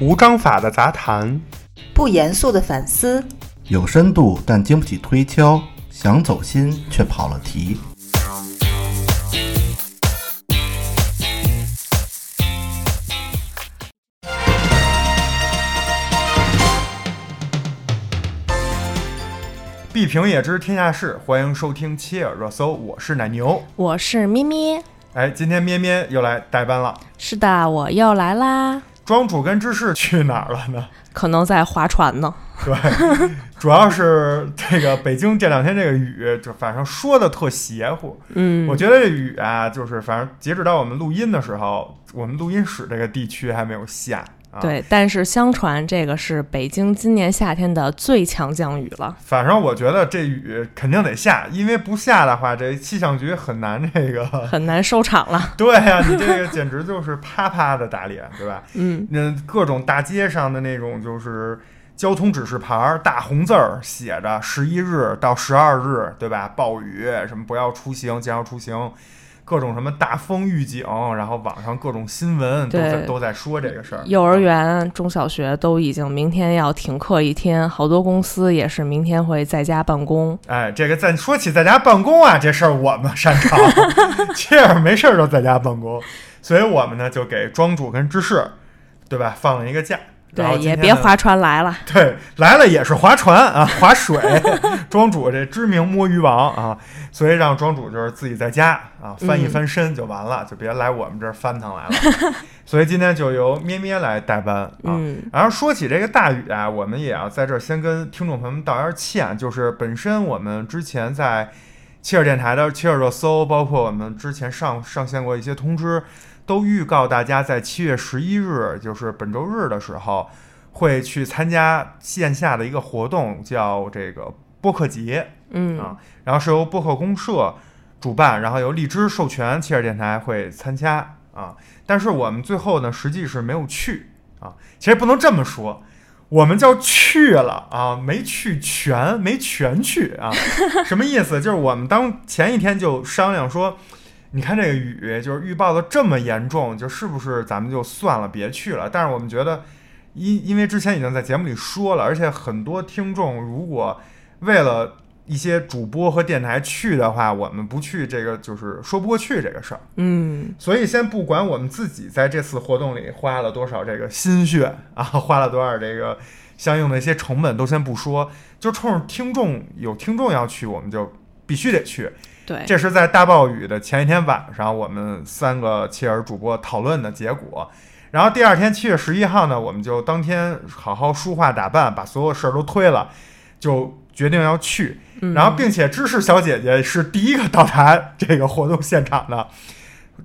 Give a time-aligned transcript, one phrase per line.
[0.00, 1.40] 无章法的杂谈，
[1.92, 3.20] 不严肃的反思，
[3.64, 5.60] 有深度但经不起推敲，
[5.90, 7.76] 想走心却跑了题。
[19.92, 23.60] 必评也知天下事，欢迎收听切尔热搜，我是奶牛。
[23.74, 24.80] 我是咩咩，
[25.14, 26.94] 哎，今天咩咩又来代班了。
[27.18, 30.86] 是的，我又来啦，庄主跟芝士去哪儿了呢？
[31.14, 32.34] 可能在划船呢。
[32.62, 32.74] 对，
[33.58, 38.20] 主要是这个北京这两天这个雨，就反正说的特邪乎。
[38.34, 44.22] 嗯，我觉得这雨啊，就是反正截止到我们录音的时候，我们录音室这个地区还没有下。
[44.50, 49.14] 啊、，对，但是相传这个是北京今年夏天的最强降雨了。
[49.20, 54.24] 反正我觉得这雨肯定得下，因为不下的话，这气象局很难这个。
[54.46, 55.54] 很难收场了。
[55.56, 58.62] 对呀、你这个简直就是啪啪的打脸，对吧？
[58.74, 61.58] 嗯，那各种大街上的那种就是
[61.94, 66.48] 交通指示牌儿，大红字儿写着十一日到十二日，对吧？
[66.56, 68.90] 暴雨什么不要出行，减少出行，
[69.48, 70.84] 各种什么大风预警，
[71.16, 74.02] 然后网上各种新闻都在都在说这个事儿。
[74.04, 80.38] 幼儿园、中小学都已经明天要停课一天，好多公司也是明天会在家办公。
[80.48, 83.58] 哎，这个在说起在家办公啊，这事儿我们擅长，
[84.36, 85.98] 这样没事儿都在家办公，
[86.42, 88.46] 所以我们呢就给庄主跟芝士，
[89.08, 89.98] 对吧，放了一个假。
[90.34, 91.76] 对，也别划船来了。
[91.92, 94.16] 对，来了也是划船啊，划水。
[94.88, 96.78] 庄主这知名摸鱼王啊，
[97.10, 102.34] 所以让庄主就是自己在家啊翻一翻身就完了，就别来我们这儿翻腾来了。
[102.64, 104.70] 所以今天就由咩咩来代班啊。
[104.84, 111.50] 嗯，然后说起这个大雨啊，我们也要在这儿先跟听众朋友们道一下歉，就是本身我们之前在
[112.00, 116.02] 切尔电台的切尔热搜，包括我们之前上上线过一些通知，
[116.48, 120.30] 都预告大家在七月十一日，就是本周日的时候，
[120.72, 125.32] 会去参加线下的一个活动，叫这个播客节。
[125.50, 127.54] 嗯啊然后是由播客公社
[128.00, 131.54] 主办，然后由荔枝授权，切尔电台会参加啊。
[131.84, 134.54] 但是我们最后呢，实际是没有去啊。
[134.78, 135.82] 其实不能这么说，
[136.30, 140.30] 我们叫去了啊，没去全，没全去啊。
[140.84, 141.40] 什么意思？
[141.40, 143.76] 就是我们当前一天就商量说，
[144.30, 148.88] 你看这个雨就是预报的这么严重，就是不是咱们就算了，别去了。
[148.90, 149.64] 但是我们觉得。
[150.14, 154.00] 因因为之前已经在节目里说了，而且很多听众如果
[154.40, 154.96] 为了
[155.26, 159.80] 一些主播和电台去的话，我们不去，这个就是说不过去这个事儿。
[159.96, 166.18] 嗯，所以先不管我们自己在这次活动里花了多少这个心血啊，花了多少这个
[166.56, 168.28] 相应的一些成本，都先不说，
[168.58, 171.12] 就冲着听众有听众要去，我们就
[171.46, 172.10] 必须得去。
[172.48, 177.70] 对，这是在大暴雨的前一天晚上，我们三个切尔主播讨论的结果。
[178.10, 183.10] 然后第二天七月十一号呢，我们就当天好好梳化打扮，把所有事儿都推了，
[183.60, 184.98] 就决定要去。
[185.20, 189.46] 嗯然后，并且芝士小姐姐是第一个到达这个活动现场的。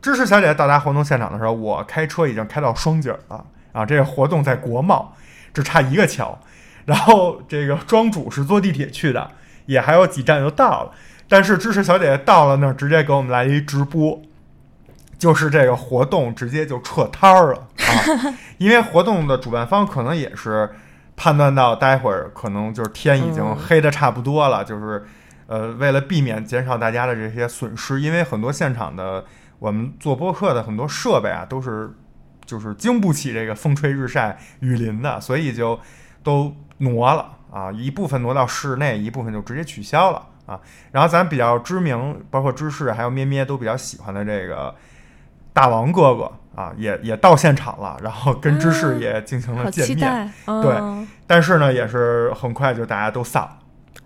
[0.02, 3.86] 芝士小姐姐到达活动现场的时候，我开车已经开到双井了啊！
[3.86, 5.14] 这个活动在国贸，
[5.54, 6.40] 只差一个桥。
[6.86, 9.30] 然后这个庄主是坐地铁去的，
[9.66, 10.92] 也还有几站就到了。
[11.28, 14.22] 但是支持小姐姐到了那儿，直接给我们来了一直播，
[15.18, 18.34] 就是这个活动直接就撤摊儿了啊！
[18.60, 20.70] 因为活动的主办方可能也是
[21.16, 25.06] 判断到待会儿可能就是天已经嗯黑的差不多了，就是
[25.48, 29.24] 呃为了避免减少大家的这些损失，因为很多现场的
[29.60, 31.92] 我们做播客的很多设备啊都是
[32.46, 35.80] 就是经不起这个风吹日晒雨淋的，所以就
[36.22, 40.60] 都挪了啊，一部分挪到室内，一部分就直接取消了啊。
[40.92, 44.74] 然后咱比较知名，包括芝士还有咩咩都比较喜欢的这个
[45.54, 50.34] 大王哥哥啊，也也到现场了，然后跟芝士也进行了见面。
[50.46, 53.58] 对嗯但是呢，也是很快就大家都散了。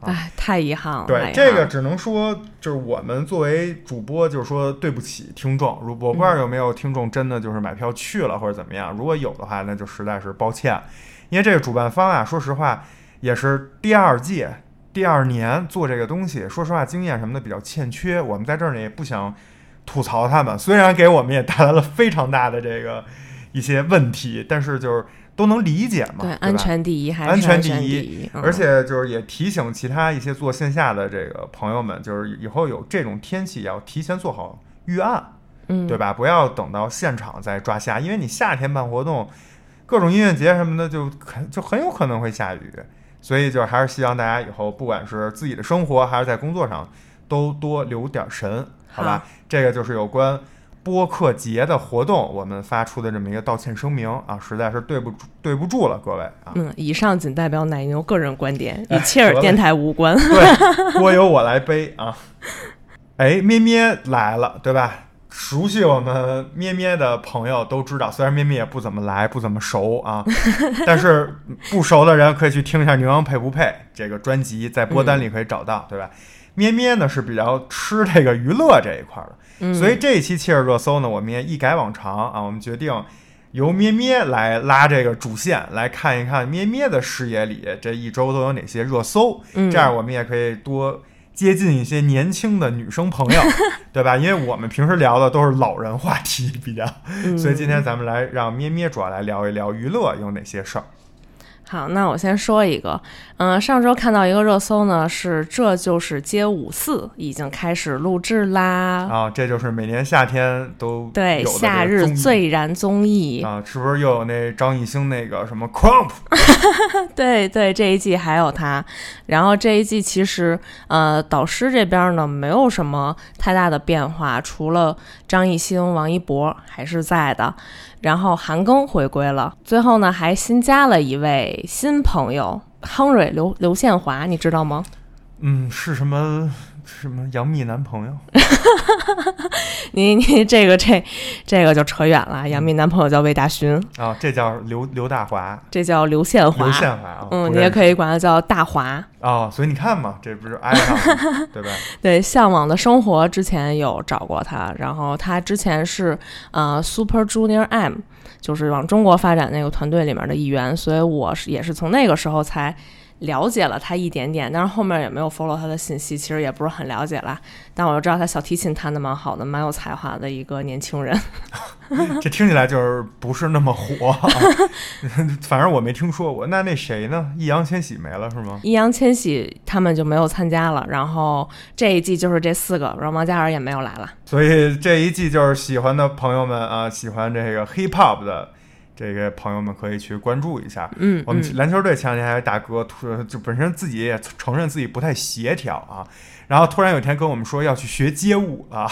[0.02, 1.06] 哎，太遗憾了。
[1.08, 5.80] 对这个只能说，就是我们作为主播，就是说对不起听众。
[5.82, 10.80] 如我不知道有没有听众真的就是买票去了或者怎么样，如果有的话，那就实在是抱歉，
[11.30, 12.84] 因为这个主办方啊，说实话
[13.22, 14.62] 也是第二届、
[14.98, 18.20] 第二年做这个东西，说实话经验什么的比较欠缺。
[18.20, 19.32] 我们在这儿呢也不想
[19.86, 23.06] 吐槽他们，虽然给我们也带来了非常大的这个
[23.52, 25.06] 一些问题，但是就是
[25.36, 35.24] 都能理解嘛，对吧安全第一，还是安全第一而且就是也提醒其他一些做线下的这个朋友们，就是以后有这种天气要提前做好预案，
[35.68, 36.12] 嗯，对吧？
[36.12, 39.30] 不要等到现场再抓瞎，因为你夏天办活动，
[39.86, 42.74] 各种音乐节什么的，就很就很有可能会下雨。
[43.28, 46.88] 所以就还是希望大家以后不管是自己的生活还是在工作上，
[47.28, 49.18] 都多留点神，好吧？
[49.18, 50.40] 好这个就是有关
[50.82, 56.54] 播客节的活动，我们发出的这么一个道歉声明啊，实在是对不住对不住了各位啊。
[56.56, 60.16] 嗯，以上仅代表奶牛个人观点，哎与切尔电台无关。
[60.16, 62.18] 对，锅由我来背啊。
[63.18, 65.07] 哎，咩咩来了，对吧？
[65.30, 70.24] 熟悉我们咩咩的朋友都知道，虽然咩咩也不怎么来，不怎么熟啊，
[70.86, 71.36] 但是
[71.70, 73.64] 不熟的人可以去听一下《牛羊配不配》
[73.94, 76.10] 这个专辑，在播单里可以找到，对吧？
[76.56, 79.76] 咩咩呢是比较吃这个娱乐这一块的，嗯。
[79.76, 82.92] 所以这一期切尔热搜呢，我们也一改往常啊，我们决定
[83.52, 89.70] 由咩咩来拉这个主线，来看一看咩咩的视野里这一周都有哪些热搜，嗯。
[89.70, 91.00] 这样我们也可以多
[91.38, 93.40] 接近一些年轻的女生朋友，
[93.94, 94.18] 对吧？
[94.18, 96.84] 因为我们平时聊的都是老人话题比较，
[97.24, 100.86] 嗯所以今天咱们来让咩咩主要来聊一聊娱乐有哪些事儿。
[101.70, 103.00] 好，那我先说一个，
[103.38, 109.06] 嗯、上周看到一个热搜呢，是这就是街舞四已经开始录制啦。
[109.12, 116.12] 啊，这就是每年夏天都对，夏日最燃综艺，啊，是不是又有那张艺兴那个什么 Crump
[117.14, 118.84] 对对，这一季还有他。
[119.26, 124.96] 然后这一季其实呃，导师这边呢没有什么太大的变化，除了
[125.28, 127.54] 张艺兴、王一博还是在的。
[128.08, 134.86] 然后韩庚回归了，最后呢还新加了一位新朋友 Henry 刘刘宪华，你知道吗？
[135.42, 136.50] 嗯，是什么
[137.00, 138.18] 什么杨幂男朋友？
[139.94, 141.04] 你你这个这
[141.46, 142.48] 这个就扯远了。
[142.50, 146.66] 杨幂男朋友叫魏大勋，啊，这叫刘刘大华，这叫刘宪华。
[146.66, 147.28] 刘宪华啊。
[147.30, 149.04] 嗯，你也可以管他叫大华。
[149.20, 151.70] 哦，所以你看嘛，这不是挨上了， 对吧？
[152.02, 156.18] 对，《向往的生活》之前有找过他，然后他之前是
[156.52, 157.94] 呃 Super Junior M，
[158.42, 162.76] 就是往中国发展那个团队里面的一员，所以我是也是从那个时候才
[163.20, 167.40] 了解了他一点点，但是后面也没有 follow 他的信息，其实也不是很了解啦。
[167.74, 171.20] 但我就知道他小提琴弹的蛮好的，蛮有才华的一个年轻人。
[172.22, 174.20] 这听起来就是不是那么火、啊，
[175.42, 176.46] 反正我没听说过。
[176.48, 177.32] 那那谁呢？
[177.38, 178.60] 易烊千玺没了是吗？
[178.62, 184.12] 易烊千玺他们就没有参加了，然后这一季就是这四个，然后王嘉尔也没有来了。
[184.26, 188.50] 所以这一季就是喜欢的朋友们啊，喜欢这个 hip hop 的
[188.98, 190.90] 这个朋友们可以去关注一下。
[190.98, 196.02] 嗯，我们嗯篮球队前两天还有大哥突就本身自己也承认自己不太协调啊，
[196.48, 198.90] 然后突然有一天跟我们说要去学街舞啊，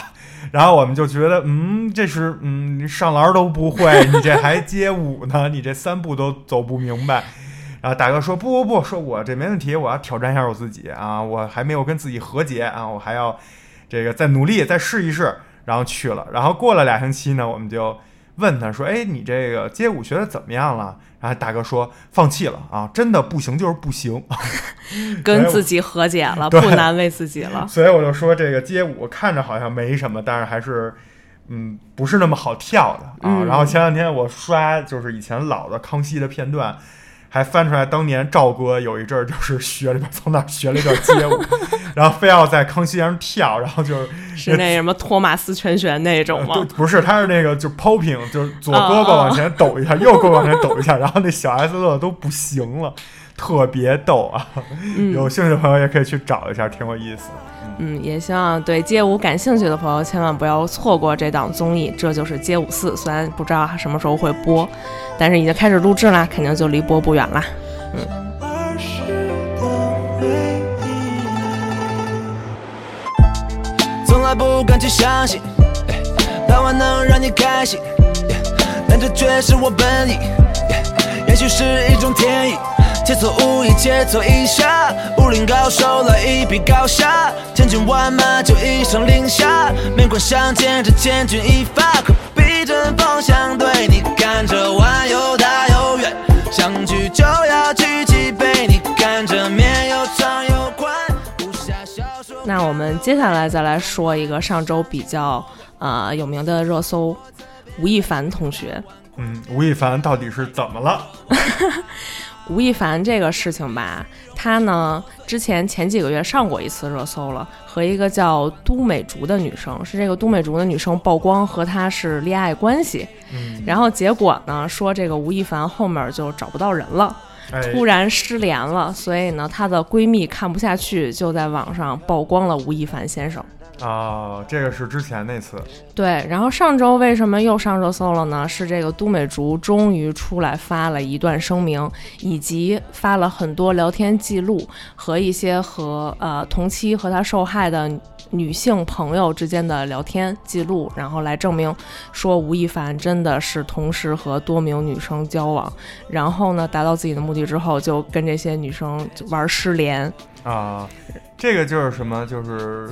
[0.51, 5.49] 然后我们就觉得嗯，这是嗯上篮都不会，你这还街舞呢？
[5.49, 7.23] 你这三步都走不明白。
[7.81, 13.35] 然后大哥说不不不，说我这没问题，我要挑战一下我自己啊，我还没有跟自己和解啊，我还要
[13.89, 15.35] 这个再努力再试一试，
[15.65, 16.27] 然后去了。
[16.31, 17.95] 然后过了俩星期呢，我们就
[18.37, 24.23] 问他说：“哎，你这个街舞学的怎么样了？”然后大哥说：“放弃了啊，真的不行就是不行。
[25.23, 27.65] 跟自己和解了，不难为自己了”。
[27.69, 30.93] 所以我就说，这个街舞看着好像没什么，但是还是。
[31.47, 33.41] 嗯，不是那么好跳的啊。
[33.41, 36.75] 嗯然后前两天我刷就是以前老的康熙的片段，
[37.35, 41.37] 还翻出来当年赵哥有一阵儿就是学了从那儿学了一段街舞，
[41.93, 46.67] 然后非要在康熙上跳，然后就是是那什么托马斯全旋那种对，吗？
[46.77, 52.93] 不是，他是那个就 popping，就是左胳哦膊往前抖一下，右胳膊往前抖一下，然后那小 S 乐都不行了，
[53.37, 54.47] 特别逗啊！
[55.13, 57.29] 有兴趣的朋友也可以去找一下，挺有意思。
[57.77, 61.93] 嗯，也希望对街舞感兴趣的朋友千万不要错过这档综艺。
[61.97, 64.67] 这就是街舞四，虽然不知道它什么时候会播，
[65.17, 67.43] 但是已经开始录制啦，肯定就离播不远啦。
[68.39, 70.25] 儿时的回
[73.99, 75.41] 忆，从来不敢去相信，
[75.89, 76.01] 哎
[76.47, 77.81] 当晚能让你开心，
[78.29, 78.41] 哎
[78.87, 80.13] 但这却是我本意，
[80.69, 80.81] 哎
[81.27, 82.55] 也许是一种天意。
[83.05, 96.17] 切磋武艺，切磋一下，武林高手来一比高下，千军万马就一声令下，面馆相见这千钧一发，可逼着方向对你看这碗又大又圆，
[97.13, 100.95] 就要举起杯，你看这面又长又宽，
[101.85, 102.37] 小说。
[102.43, 105.45] 那我们接下来再来说一个上周比较
[105.77, 107.15] 呃有名的热搜，
[107.77, 108.83] 吴亦凡同学。
[109.17, 111.05] 嗯，吴亦凡到底是怎么了？
[112.49, 127.15] 吴亦凡这个事情吧，他呢之前前几个月上过一次热搜了，和一个叫都美竹的女生，是这个都美竹的女生曝光和他是恋爱关系，嗯，然后结果呢说这个吴亦凡后面就找不到人了，
[127.51, 133.43] 哎，突然失联了，所以呢她的闺蜜看不下去，就在网上曝光了吴亦凡先生。
[133.81, 135.57] 啊，这个是之前那次，
[135.93, 138.47] 对，然后上周为什么又上热搜了呢？
[138.47, 141.89] 是这个都美竹终于出来发了一段声明，
[142.21, 144.65] 以及发了很多聊天记录
[144.95, 147.91] 和一些和呃同期和她受害的
[148.29, 151.73] 女性朋友之间的聊天记录，然后来证明
[152.11, 155.71] 说吴亦凡真的是同时和多名女生交往，
[156.09, 160.11] 然后呢达到自己的目的之后，就跟这些女生玩失联。
[160.43, 160.87] 啊，
[161.37, 162.25] 这个就是什么？
[162.25, 162.89] 就是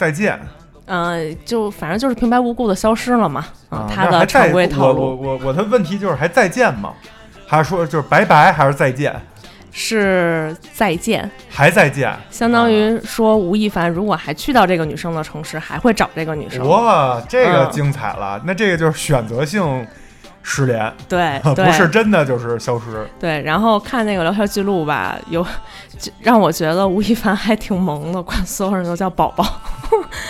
[0.00, 0.40] 再见
[0.86, 6.94] 嗯、就反正就是平白无故的消失了嘛，啊，他的常规套我我路我我的问题就是还再见吗？
[7.46, 9.14] 还是说就是拜拜，还是再见？
[9.70, 12.12] 是再见，还再见？
[12.30, 16.66] 相当于说吴亦凡如果还去到这个女生的城市，还会找这个女生。
[16.66, 18.40] 哇，这个嗯精彩了！
[18.44, 19.86] 那这个就是选择性
[20.52, 23.08] 失联， 对对， 不是真的就是消失。
[23.20, 25.46] 对，然后看那个聊天记录吧，有
[25.96, 29.46] 就让我觉得吴亦凡还挺萌的，管所有人都叫宝宝。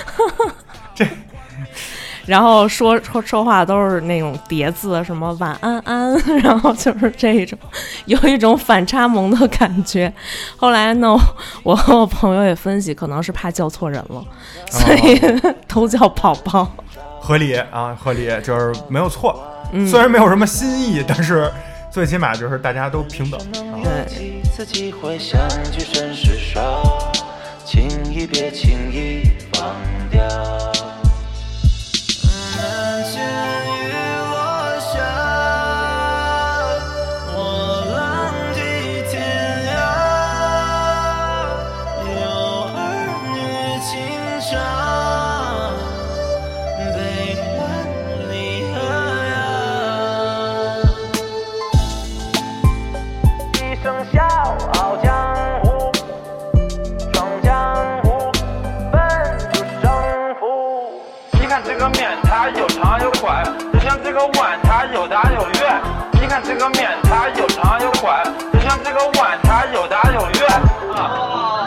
[0.94, 1.06] 这，
[2.26, 7.58] 然后说说说话都是那种叠字，什么晚安安，然后就是这一种，
[8.04, 10.12] 有一种反差萌的感觉。
[10.58, 11.16] 后来呢，
[11.62, 14.22] 我和我朋友也分析，可能是怕叫错人了，
[14.70, 15.18] 所以
[15.66, 16.70] 都叫宝宝。
[17.22, 19.42] 合理啊，合理，就是没有错。
[19.72, 21.50] 嗯，虽然没有什么新意，但是
[21.90, 23.40] 最起码就是大家都平等。
[23.40, 25.40] 啊对几次机会相
[25.72, 27.12] 聚甚是少，
[27.64, 29.22] 轻易别轻易
[29.52, 29.74] 放
[30.10, 30.20] 掉。
[63.72, 65.80] 就像这个碗，它有大有圆。
[66.20, 68.22] 你看这个面，它有长有宽，
[68.52, 70.48] 就像这个碗，它有大有圆。
[70.94, 71.59] 啊，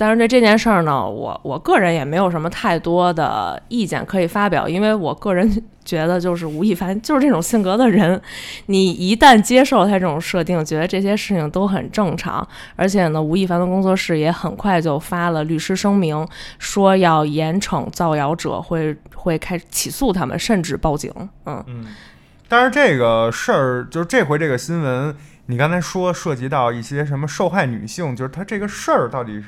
[0.00, 8.18] 但是对这件事儿呢，我我个人也没有什么太多的意见可以发表，因为我个人 觉得就是吴亦凡就是这种性格的人，
[8.64, 16.26] 你一旦接受他这种设定，觉得这些事情都很正常，而且呢，吴亦凡的工作室也很快就发了律师声明，
[16.58, 21.12] 说要严惩造谣者，会会开始起诉他们，甚至报警。
[21.44, 21.86] 嗯，嗯，
[22.48, 25.14] 但是这个事儿，就是这回这个新闻，
[25.44, 29.42] 你刚才说涉及到一些什么受害女性，就是他这个事儿到底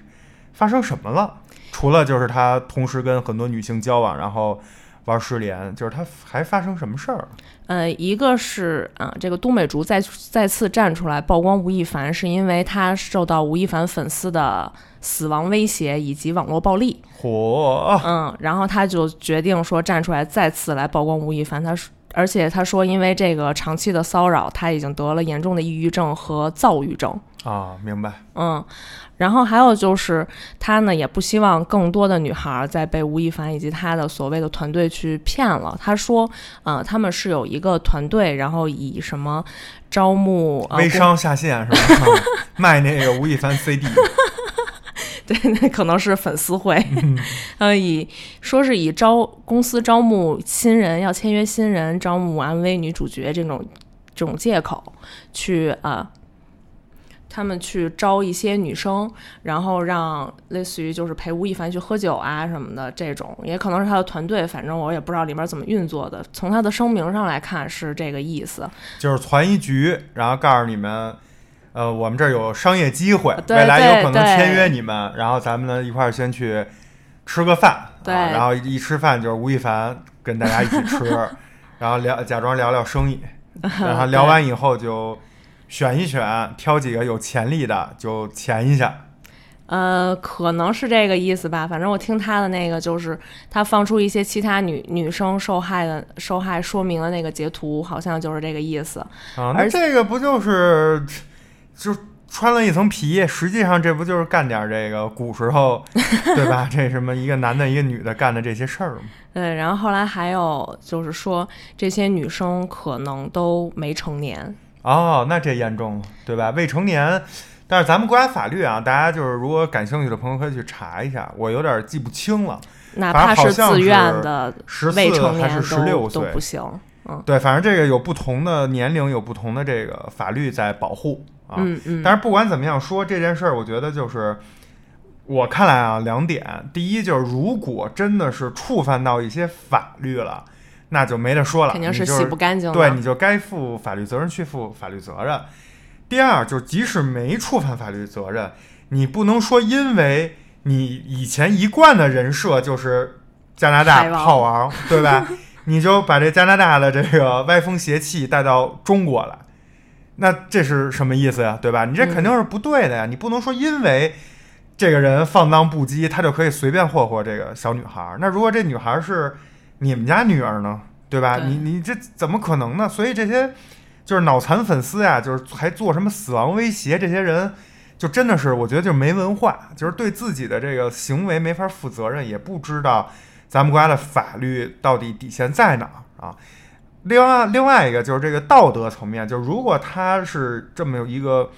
[0.53, 1.35] 发生什么了？
[1.71, 4.61] 除了就是他同时跟很多女性交往，然后
[5.07, 7.27] 玩失联，就是他还发生什么事儿？
[7.67, 21.63] 呃，一个是啊、这个都美竹再再次站出来曝光吴亦凡，是因为他受到吴亦凡粉丝的死亡威胁以及网络暴力，嚯，嗯，然后他就决定说站出来再次来曝光吴亦凡。
[21.65, 27.19] 他说，而且他说，因为这个长期的骚扰，他已经得了严重的抑郁症和躁郁症。
[27.45, 28.13] 啊，明白。
[28.35, 28.65] 嗯，
[29.17, 30.25] 然后还有就是
[30.61, 35.77] 他呢也不希望更多的女孩儿再被吴亦凡以及他的所谓的团队去骗了。
[35.81, 36.31] 他说，
[36.63, 39.45] 呃，他们是有一个团队，然后以什么
[39.91, 42.07] 招募呃微商下线是吧？
[42.07, 42.23] 嗯
[42.57, 43.89] 卖那个吴亦凡 CD
[45.27, 47.19] 对，那可能是粉丝会，嗯
[47.59, 48.09] 呃，以
[48.41, 53.65] 说是以招公司招募新人，要签约新人，招募 MV 女主角这种
[54.15, 54.93] 这种借口
[55.33, 55.81] 去啊。
[55.83, 56.09] 呃
[57.35, 59.11] 他们去招一些女生，
[59.43, 66.23] 然后让类似于就是陪吴亦凡去喝酒啊什么的这种，也可能是他的团队，反正我也不知道里面怎么运作的。
[66.35, 68.69] 从他的声明上来看是这个意思。
[68.99, 71.17] 就是传一局，然后告诉你们，
[71.73, 76.65] 呃，我们这儿有商业机会，未来有可能签约你们，然后咱们呢一块儿先去
[77.25, 81.05] 吃个饭，对啊，然后一吃饭就是吴亦凡跟大家一起吃，
[81.79, 83.21] 然后聊假装聊聊生意，
[83.81, 85.19] 然后聊完以后就
[85.69, 89.07] 选一选，挑几个有潜力的就潜一下。
[89.67, 91.67] 呃，可能是这个意思吧。
[91.67, 93.19] 反正我听他的那个，就是
[93.51, 99.01] 他放出一些其他女女生受害的受害说明的那个截图，好像就是这个意思。
[99.37, 101.03] 啊，那这个不就是
[101.75, 101.97] 就
[102.29, 103.27] 穿了一层皮？
[103.27, 105.85] 实际上这不就是干点这个古时候，
[106.35, 106.69] 对吧？
[106.71, 109.03] 这什么一个男的，一个女的干的这些事儿吗？
[109.35, 114.55] 对，然后后来还有就是说，这些女生可能都没成年。
[114.83, 116.51] 哦，那这严重了，对吧？
[116.51, 117.23] 未成年，
[117.67, 122.61] 但是咱们国家法律啊，大家就是如果感兴趣的朋友可以去查一下，我有点记不清了。
[122.95, 126.63] 哪怕是自愿的十四未成还年都是十六都岁不行。
[127.09, 131.57] 嗯对，反正这个有不同的年龄，有不同的这个法律在保护啊。
[131.59, 134.39] 嗯嗯，但是不管怎么样说这件事儿，我觉得就是
[135.27, 136.71] 我看来啊，两点。
[136.73, 140.45] 第一就是，如果真的是触犯到一些法律了，
[140.91, 142.75] 那就没得说了，肯定是洗不干净的。
[142.75, 145.41] 对，你就该负法律责任去负法律责任。
[146.09, 148.51] 第二，就是即使没触犯法律责任，
[148.91, 153.21] 你不能说因为你以前一贯的人设就是
[153.57, 155.27] 加拿大炮王，对吧？
[155.65, 159.39] 你就把这加拿大的这个歪风邪气带到中国来，
[160.17, 161.59] 那这是什么意思呀？
[161.61, 161.85] 对吧？
[161.85, 163.07] 你这肯定是不对的呀！
[163.07, 164.15] 你不能说因为
[164.77, 168.19] 这个人放荡不羁，他就可以随便霍霍这个小女孩儿。
[168.21, 169.37] 那如果这女孩儿是
[169.79, 170.81] 你们家女儿呢？
[171.09, 171.39] 对吧？
[171.39, 172.89] 对你你这怎么可能呢？
[172.89, 173.53] 所以这些
[174.05, 177.53] 就是脑残粉丝呀，就是还做什么死亡威胁，这些人
[177.99, 183.11] 就真的是我觉得就是没文化，就是对自己的这个行为没法负责任，也不知道
[183.49, 186.35] 咱们国家的法律到底底线在哪儿啊。
[187.05, 191.51] 另外另外一个就是这个道德层面，就是如果他是这么有一个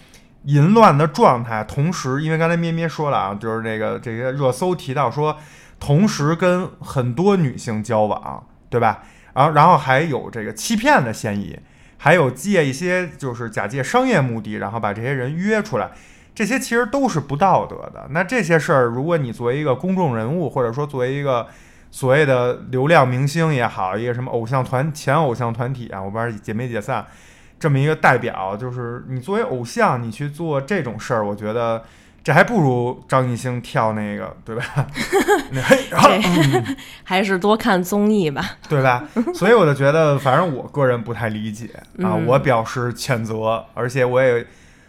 [0.45, 5.37] 淫乱的状态，同时因为刚才咩咩说了啊，就是这个这个热搜提到说，
[5.79, 9.03] 同时跟很多女性交往，对吧？
[9.35, 11.59] 然后然后还有这个欺骗的嫌疑，
[11.99, 15.91] 还有借一些就是假借商业目的，然后把这些人约出来，
[16.35, 18.07] 这些其实都是不道德的。
[18.11, 21.47] 那这些事儿，如果你作为一个公众人物，或者说作为一个
[21.95, 27.07] 所谓的流量明星也好，一个什么偶像团前偶像团体啊，我不知道解没解散，
[27.57, 31.85] 这么一个代表，就是你作为偶像，你去做这种事儿，我觉得
[32.25, 34.65] 这还不如张艺兴跳那个，对吧？
[35.53, 38.45] 那 嘿，还是多看综艺吧。
[38.69, 39.05] 对吧？
[39.33, 41.67] 所以我就觉得，反正我个人不太理解
[42.03, 44.45] 啊，嗯我表示谴责，而且我也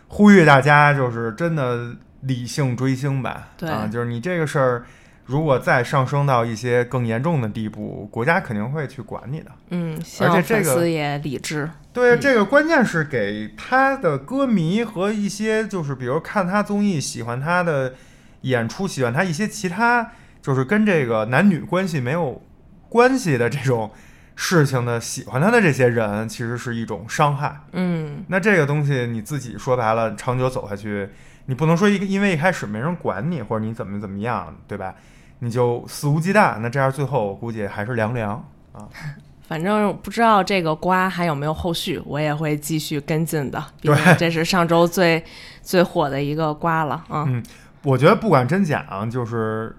[0.08, 3.50] 呼吁大家，就是真的理性追星吧。
[3.56, 4.84] 对啊，就是你这个事儿，
[5.26, 9.52] 如果再上升到一些更严重的地步，国家肯定会去管你的。
[9.70, 11.70] 嗯，而且这个也理智。
[11.92, 17.96] 对，嗯这个关键是给他的歌迷和一些就是比如看他综艺、喜欢他的
[18.42, 22.42] 演出、喜欢他一些其他就是跟这个男女关系没有
[22.88, 23.90] 关系的这种
[24.36, 27.62] 事情的喜欢他的这些人，其实是一种伤害。
[27.72, 31.10] 嗯，那这个东西你自己说白了，长久走下去，
[31.48, 34.94] 你不能说一个因为一开始没人管你，或者你怎么怎么样，对吧？
[35.40, 38.32] 你就肆无忌惮，那这样最后我估计还是凉凉
[38.72, 38.88] 啊。
[39.48, 43.64] 反正不知道这个瓜还有没有后续，我也会继续跟进的。
[43.80, 45.24] 毕竟对这是上周最
[45.62, 47.26] 最火的一个瓜了啊。
[47.28, 47.44] 嗯
[47.84, 49.76] 我觉得不管真假，就是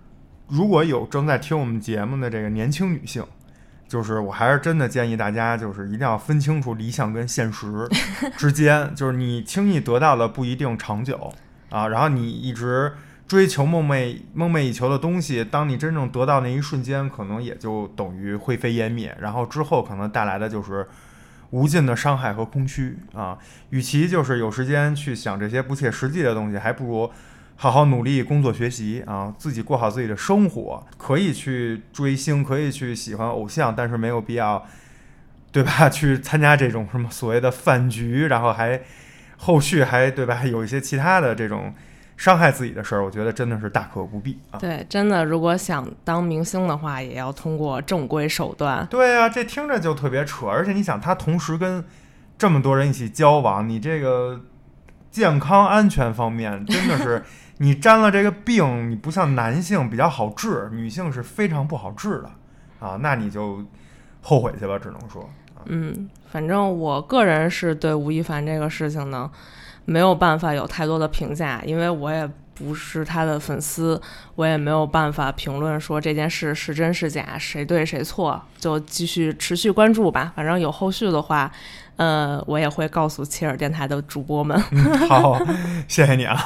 [0.47, 3.25] 如果有正在听我们节目的这个年轻女性，
[3.89, 7.67] 就是我还是真的建议大家，就是一定要分清楚理想跟现实
[8.37, 11.33] 之间， 就是你轻易得到的不一定长久
[11.69, 12.93] 啊，然后你一直
[13.27, 20.87] 追求梦寐梦寐以求的东西，当你真正得到那一瞬间，可能也就等于灰飞烟灭，然后之后可能带来的就是。
[21.51, 23.39] 无尽的伤害和空虚啊！
[23.71, 27.09] 与其就是有时间去想这些不切实际的东西，还不如
[27.55, 30.85] 好好努力工作学习啊，自己过好自己的生活。
[30.99, 34.67] 可以去追星，可以去喜欢偶像，但是没有必要，
[35.53, 35.89] 对吧？
[35.89, 38.83] 去参加这种什么所谓的饭局，然后还
[39.37, 40.45] 后续还对吧？
[40.45, 41.73] 有一些其他的这种
[42.17, 44.59] 伤害自己的事儿，我觉得真的是大可不必啊。
[44.59, 48.87] 对，真的，如果想当明星的话，也要通过正规手段。
[48.87, 51.85] 对啊，这听着就特别扯，而且你想，他同时跟
[52.39, 54.41] 这么多人一起交往，你这个
[55.11, 57.23] 健康安全方面真的是，
[57.59, 62.31] 你沾了这个病，你不像男性比较好治，女性是非常不好治的
[62.81, 63.65] 啊，那你就
[64.23, 65.29] 后悔去吧，只能说。
[65.67, 69.31] 嗯，反正我个人是对吴亦凡这个事情呢，
[69.87, 74.01] 没有办法有太多的评价，因为我也不是他的粉丝，
[74.35, 80.33] 我也没有办法评论说这件事是真是假，谁对谁错，就继续持续关注吧。
[80.37, 81.51] 反正有后续的话，
[81.97, 84.61] 呃，我也会告诉切尔电台的主播们。
[84.71, 85.39] 嗯，好，
[85.87, 86.37] 谢谢你啊，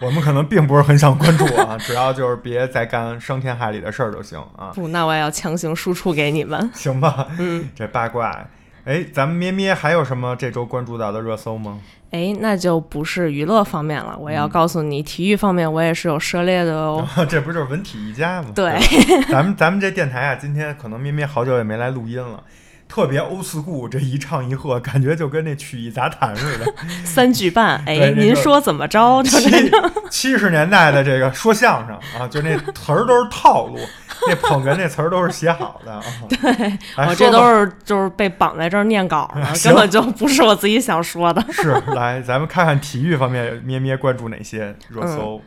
[0.00, 6.70] 我们可能并不是很想关注啊，只要就是别再干伤天害理的事儿就行啊， 不，那我也要强行输出给你们。
[6.72, 7.26] 行吧？
[7.38, 8.46] 嗯，这八卦。
[8.84, 11.78] 哎，咱们咩咩还有什么这周关注到的热搜吗？
[12.10, 17.06] 哎，那就不是娱乐方面了，我要告诉你，体育方面我也是有涉猎的哦。
[17.28, 18.48] 这不就是文体一家吗？
[18.54, 18.80] 对吧，
[19.30, 22.42] 咱们咱们这电台啊，今天可能咩咩好久也没来录音了，
[22.90, 26.66] 特别 old school，这一唱一和，感觉就跟那曲艺杂谈似的。
[27.04, 29.22] 三句半，哎，您说怎么着？
[29.22, 29.70] 七
[30.10, 33.78] 七十年代的这个说相声啊，就那词儿都是套路，
[34.26, 36.02] 那捧哏那词儿都是写好的啊。
[36.28, 41.40] 对，我这都是就是被绑在这儿念稿呢，根本就不是我自己想说的。
[41.52, 45.40] 是来，咱们看看体育方面咩咩关注哪些热搜。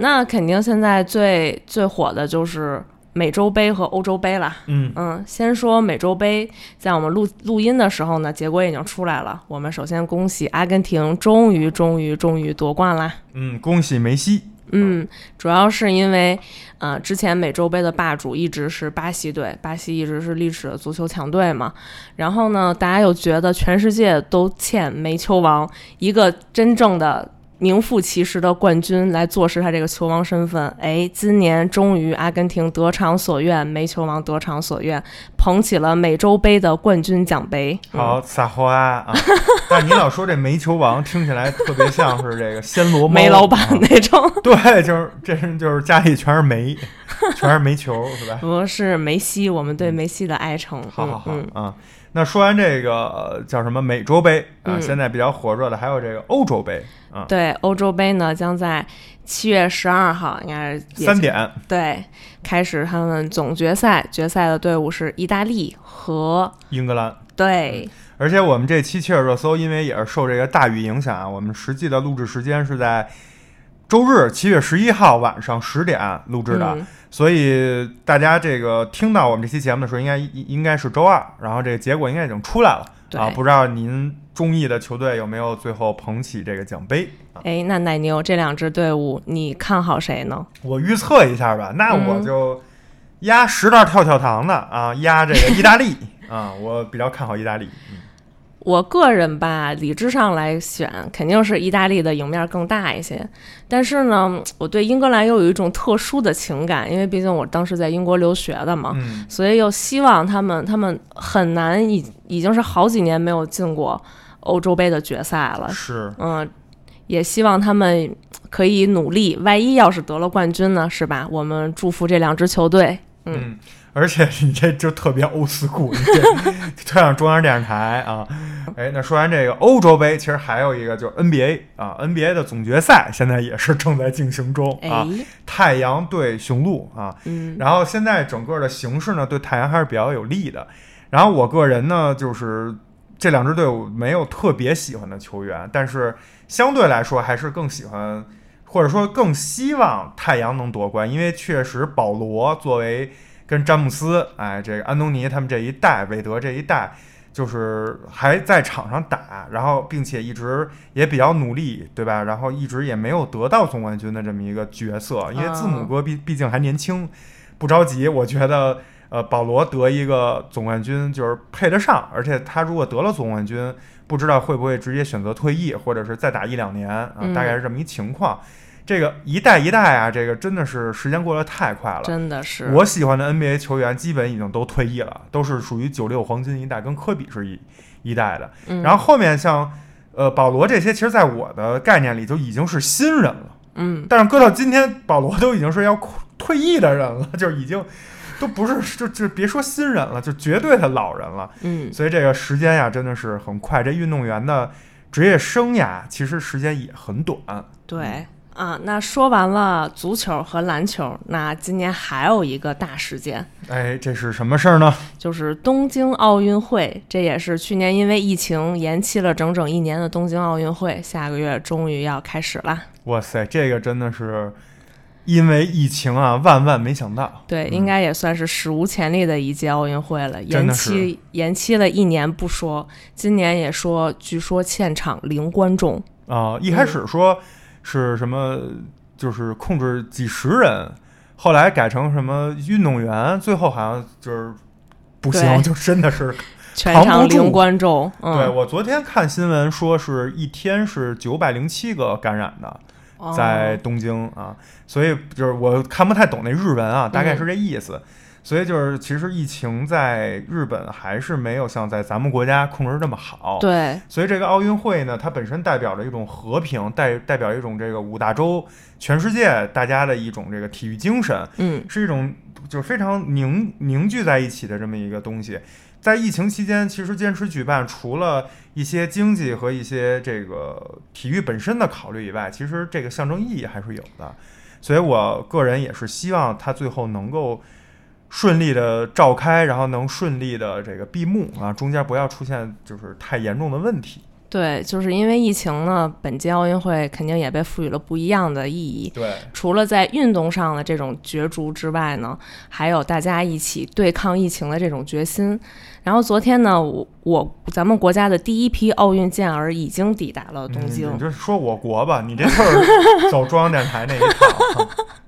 [0.00, 2.82] 那肯定现在最最火的就是
[3.18, 4.56] 美洲杯和欧洲杯了。
[4.66, 9.42] 嗯嗯，先说美洲杯，在我们录录音的时候呢，结果已经出来了。
[9.48, 13.12] 我们首先恭喜阿根廷终于终于终于夺冠啦！
[13.34, 16.38] 嗯，恭喜梅西嗯，主要是因为，
[16.76, 21.72] 呃，之前美洲杯的霸主一直是巴西队，巴西一直是历史的足球强队嘛。
[22.16, 27.28] 然后呢，大家又觉得全世界都欠煤球王一个真正的
[27.58, 30.68] 名副其实的冠军来坐实他这个球王身份。
[30.78, 35.02] 哎，今年终于阿根廷得偿所愿，煤球王得偿所愿，
[35.36, 37.78] 捧起了美洲杯的冠军奖杯。
[37.92, 39.12] 嗯好，撒花啊！
[39.68, 46.76] 但你老说这煤球王，听起来特别像是这个暹罗猫煤老板啊那种， 对，就是这是就是家里全是煤，
[47.36, 48.38] 全是煤球，是吧？
[48.40, 50.80] 不是梅西，我们对梅西的爱称。
[50.90, 51.74] 好好好嗯啊。
[52.12, 54.82] 那说完这个呃叫什么美洲杯啊，嗯。
[54.82, 58.84] 现在比较火热的还有这个欧洲杯啊，对，欧洲杯呢将在
[59.24, 62.02] 七月十二号，应该是三点对
[62.42, 67.14] 开始他们总决赛，决赛的队伍是意大利和英格兰。
[67.36, 73.08] 对而且我们这期切尔热搜，因为也是受这个大雨影响啊，我们实际的录制时间是在
[73.88, 82.84] 周日七月十一号晚上十点录制的，嗯所以大家这个听到我们这期节目的时候，应该应该是周二，然后这个结果应该已经出来了
[83.18, 83.30] 啊。
[83.34, 87.40] 不知道您中意的球队有没有最后捧起这个奖杯啊？
[87.44, 90.46] 哎，那奶牛这两支队伍，你看好谁呢？
[90.62, 92.62] 我预测一下吧，那我嗯就
[93.20, 95.96] 压十袋跳跳糖的啊，压这个意大利
[96.28, 97.68] 啊，我比较看好意大利。
[97.90, 97.98] 嗯
[98.60, 103.26] 我个人吧，理智上来选，肯定是意大利的赢面更大一些。
[103.68, 114.00] 但是呢，我对英格兰又有一种特殊的情感，因为毕竟我当时在英国留学的嘛，嗯，所以又希望他们，他们很难已已经是好几年没有进过
[114.40, 116.48] 欧洲杯的决赛了，是嗯，
[117.06, 118.14] 也希望他们
[118.50, 119.36] 可以努力。
[119.36, 121.26] 万一要是得了冠军呢，是吧？
[121.30, 122.98] 我们祝福这两支球队。
[123.24, 123.58] 嗯嗯，
[123.98, 126.22] 而且你这就特别欧斯库，你这
[126.86, 128.26] 特像中央电视台啊。
[128.76, 135.04] 哎，那说完这个欧洲杯，其实还有一个就是 NBA 啊，NBA 的总决赛现在也是正在进行中啊。
[135.10, 140.68] 哎，太阳对雄鹿啊，嗯，然后现在整个的形势呢，对太阳还是比较有利的。
[141.10, 142.72] 然后我个人呢，就是
[143.18, 146.14] 这两支队伍没有特别喜欢的球员，但是
[146.46, 148.24] 相对来说还是更喜欢，
[148.64, 153.12] 或者说更希望太阳能夺冠，因为确实保罗作为
[153.48, 156.92] 跟詹姆斯，哎，这个安东尼他们这一代，韦德这一代。
[157.30, 162.24] 就是还在场上打，然后并且一直也比较努力，对吧？
[162.24, 167.08] 然后一直也没有得到总冠军的这么一个角色，因为字母哥毕毕竟还年轻，
[167.56, 168.08] 不着急。
[168.08, 168.78] 我觉得，
[169.10, 173.72] 呃，保罗得一个总冠军就是配得上，而且他如果得了总冠军，
[174.08, 178.40] 不知道会不会直接选择退役，或者是再打一两年啊，嗯大概是这么一情况。
[178.88, 182.00] 这个一代一代啊，这个真的是时间过得太快了。
[182.04, 187.60] 真的是我喜欢的 NBA 球员基本已经都退役了，都是属于九六黄金一代，跟科比是一
[188.02, 188.50] 一代的。
[188.68, 189.70] 嗯然后后面像
[190.12, 193.56] 呃保罗这些，其实在我的概念里就已经是新人了。
[193.74, 195.94] 嗯，但是搁到今天，保罗都已经是要
[196.38, 197.84] 退役的人了， 就是已经
[198.40, 201.50] 都不是就就别说新人了，就绝对的老人了。
[201.60, 203.82] 嗯，所以这个时间呀，真的是很快。
[203.82, 204.70] 这运动员的
[205.12, 207.38] 职业生涯其实时间也很短。
[207.86, 208.26] 对
[208.58, 208.78] 啊。
[208.82, 214.92] 那说完了足球和篮球，那今年还有一个大事件，哎，这是什么事儿呢？
[215.16, 217.02] 就是东京奥运会。
[217.08, 222.82] 这也是去年因为疫情延期了整整一年的东京奥运会，下个月终于要开始啦。
[223.04, 224.52] 哇塞，这个真的是
[225.24, 227.44] 因为疫情啊，万万没想到。
[227.46, 230.42] 对，应该也算是史无前例的一届奥运会了。
[230.42, 236.02] 延期延期了一年不说，今年也说，据说现场零观众。
[236.26, 237.38] 啊、一开始说
[237.82, 238.60] 是什么，
[239.16, 240.92] 就是控制几十人，
[241.36, 244.52] 后来改成什么运动员，最后好像就是
[245.20, 246.34] 不行，就真的是。
[246.74, 252.80] 全扛不住场零观众，嗯，对我昨天看新闻说是一天是九百零七个感染的，
[253.16, 254.54] 哦在东京啊，
[254.86, 258.00] 所以就是我看不太懂那日文啊，大概嗯是这意思。
[258.48, 263.58] 所以就是，其实疫情在日本还是没有像在咱们国家控制这么好。
[263.60, 268.66] 对，所以这个奥运会呢，它本身代表着一种和平，代代表一种这个五大洲
[268.98, 272.34] 全世界大家的一种这个体育精神，嗯，是一种
[272.70, 275.60] 就是非常凝凝聚在一起的这么一个东西。
[276.00, 284.34] 在疫情期间，其实坚持举办，除了一些经济和一些这个体育本身的考虑以外，其实这个象征意义还是有的。
[284.80, 287.60] 所以我个人也是希望它最后能够
[288.30, 294.22] 顺利的召开，然后能顺利的这个闭幕啊，中间不要出现就是太严重的问题。
[294.50, 299.10] 对，就是因为疫情呢，本届奥运会肯定也被赋予了不一样的意义。
[299.14, 302.38] 对，除了在运动上的这种角逐之外呢，
[302.70, 305.60] 还有大家一起对抗疫情的这种决心。
[306.02, 311.10] 然后昨天呢，我我咱们国家的第一批奥运健儿已经抵达了东京。
[311.10, 314.88] 嗯、你就说我国吧，你这就是走中央电台那一套。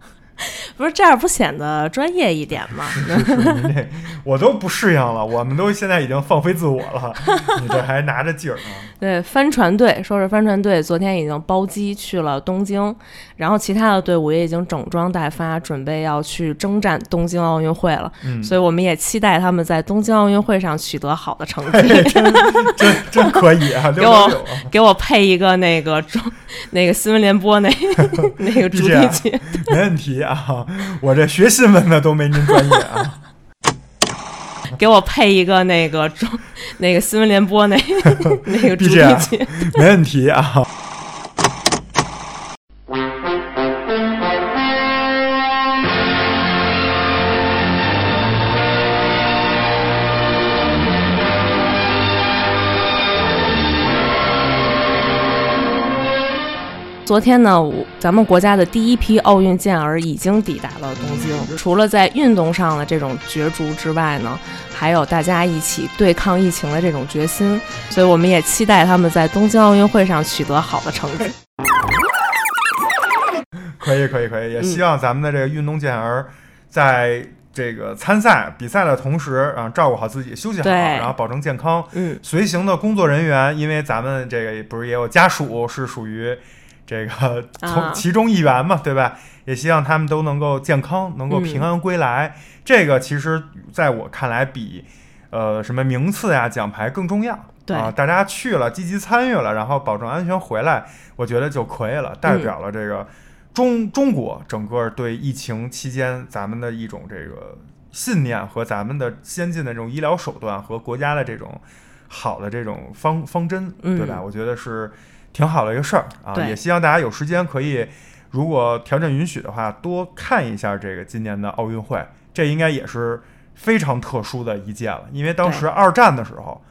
[0.81, 2.87] 不是这样不显得专业一点吗？
[2.89, 3.89] 是是是，
[4.25, 7.13] 我都不适应了，我们都现在已经放飞自我了，
[7.61, 8.89] 你这还拿着劲儿啊？
[8.99, 12.97] 对，帆船队说是帆船队昨天已经包机去了东京，
[13.37, 18.11] 然后其他的队伍也已经整装待发，准备要去征战东京奥运会了。
[18.25, 21.89] 嗯，所以我们也期待他们在东京奥运会上取得好的成绩。
[22.09, 22.33] 真
[22.77, 23.93] 真真可以啊！
[23.93, 26.23] 给我给我配一个那个中
[26.71, 27.71] 那个新闻联播那
[28.39, 29.41] 那个主题曲，
[29.71, 30.67] 没问题啊！
[31.01, 33.15] 我这学新闻的都没您专业啊！
[34.79, 36.29] 给我配一个那个中
[36.79, 37.77] 那个新闻联播那
[38.47, 38.97] 那个主题
[39.29, 40.67] 曲，没问题啊！
[57.11, 57.61] 昨天呢，
[57.99, 61.57] 咱们国家的第一批奥运健儿已经抵达了东京。
[61.57, 64.39] 除了在运动上的这种角逐之外呢，
[64.73, 67.61] 还有大家一起对抗疫情的这种决心。
[67.89, 71.25] 所以我们也期待他们在东京奥运会上取得好的成绩。
[73.77, 76.29] 可以，可以，可以，也希望咱们的这个运动健儿
[76.69, 81.85] 在这个参赛比赛的同时啊，照顾好自己，休息好，然后保证健康。
[81.91, 86.39] 嗯，随行的工作人员，因为咱们这个不是也有家属是属于。
[86.91, 89.17] 这个从其中一员嘛，啊、对吧？
[89.45, 92.27] 也希望他们都能够健康，能够平安归来。
[92.27, 92.33] 嗯、
[92.65, 94.85] 这个其实在我看来，比
[95.31, 97.39] 呃什么名次呀、奖牌更重要。
[97.65, 103.07] 对啊，大家去了，积极参与了，然后保证安全回来，我觉得就可以了，代表了这个
[103.55, 107.57] 中、嗯、中国整个对疫情期间咱们的一种这个
[107.93, 111.61] 信念和咱们的先进的这种医疗手段和国家的这种
[112.09, 114.21] 好的这种方方针，嗯、对吧？
[114.21, 114.91] 我觉得是。
[115.33, 117.87] 挺好的一个事儿啊，也希望大家有时间可以，
[118.31, 122.05] 如果条件允许的话，多看一下这个今年的奥运会。
[122.33, 123.21] 这应该也是
[123.55, 126.63] 非常特殊的一届了，因为当时二战的时候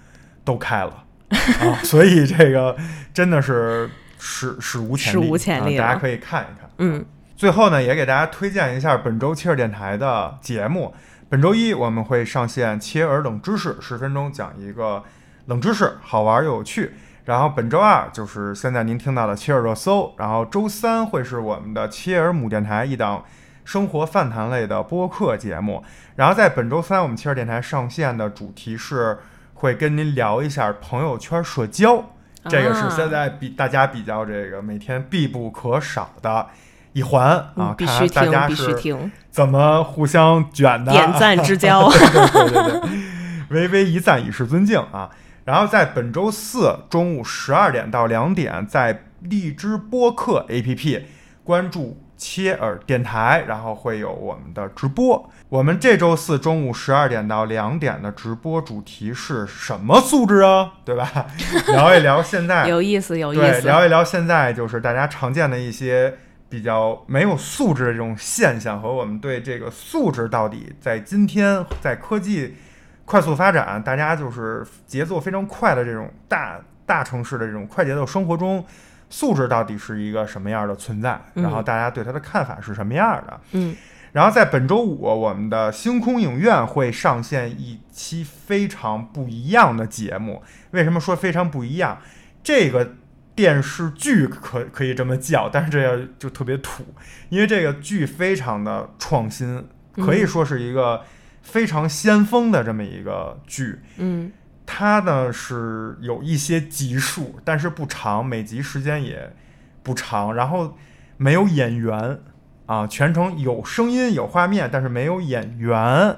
[0.46, 2.76] 都开了啊， 所以这个
[3.14, 6.70] 真的是史史无前史无前例、啊，大家可以看一看。
[6.78, 10.94] 嗯，最后呢，也给大家推荐一下本周切尔电台的节目。
[11.28, 15.04] 本周一我们会上线切尔冷知识，十分钟讲一个
[15.48, 16.94] 冷知识，好玩又有趣。
[17.30, 23.24] 然后本周二就是现在您听到的切尔热搜，然后周三会是我们的切尔姆电台一档
[23.64, 25.84] 生活饭谈类的播客节目。
[26.16, 29.20] 然后在本周三我们切尔电台上线的主题是
[29.54, 32.04] 会跟您聊一下朋友圈社交，
[32.46, 36.48] 这个是现在比大家比较这个每天必不可少的
[36.94, 42.90] 一环啊，嗯、必须听，必须听，怎么互相卷的， 点赞之交，对对对对，
[43.50, 45.12] 微微一赞以示尊敬啊。
[45.50, 51.02] 然后在本周四中午十二点到两点，在荔枝播客 APP
[51.44, 55.28] 关注切尔电台，然后会有我们的直播。
[55.50, 60.74] 我们这周四中午十二点到两点的直播主题是什么素质啊？
[60.86, 61.26] 对吧？
[61.70, 63.66] 聊一聊现在 有意思，有意对，思。
[63.66, 66.14] 聊一聊现在就是大家常见的一些
[66.48, 72.54] 比较没有素质的这种现象，和我们对这个素质到底在今天在科技。
[73.10, 78.64] 快速发展，大家就是节奏非常快的这种大大城市的这种快节奏生活中，
[79.10, 81.20] 素质到底是一个什么样的存在？
[81.34, 83.42] 嗯、然后大家对它的看法是什么样的？
[83.54, 83.76] 嗯，
[84.12, 90.44] 然后在本周五，我们的星空影院会上线一期非常不一样的节目。
[90.70, 91.98] 为什么说非常不一样？
[92.44, 92.94] 这个
[93.34, 96.84] 电视剧可可以这么叫，但是这个就特别土，
[97.30, 101.02] 因为这个剧非常的创新，可以说是一个。
[101.42, 104.32] 非常先锋的这么一个剧，嗯，
[104.66, 109.34] 它呢是有一些集数，但是不长，每集时间也
[109.82, 110.78] 不长，然后
[111.18, 112.20] 没有演员
[112.68, 116.18] 啊，全程有声音有画面，但是没有演员，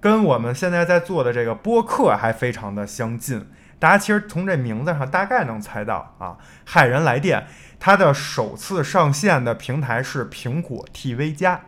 [0.00, 3.46] 跟我们现在在做的这个播客还非常的相近。
[3.78, 7.46] 大家其实从这名字上大概能猜到啊，骇人来电，
[7.78, 11.60] 它的首次上线的平台是苹果 TV 加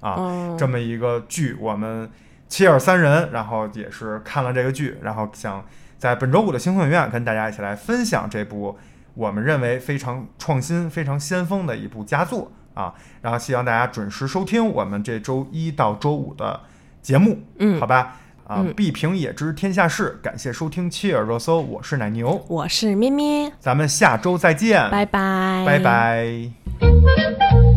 [0.00, 2.10] 啊，哦、这么一个剧，我们。
[2.54, 5.64] 切尔三人，然后也是看了这个剧，然后想
[5.98, 8.78] 在本周五的星空影院跟大家一起来分享这部
[9.14, 12.94] 我们认为非常创新、非常先锋的一部佳作啊！
[13.22, 16.60] 然后希望大家准时收听我们这周一到周五的
[17.02, 18.18] 节目，嗯，好吧。
[18.46, 20.20] 啊，嗯必评也知天下事。
[20.22, 27.73] 感谢收听七耳热搜，我是奶牛，我是咩咩，咱们下周再见，拜拜，拜拜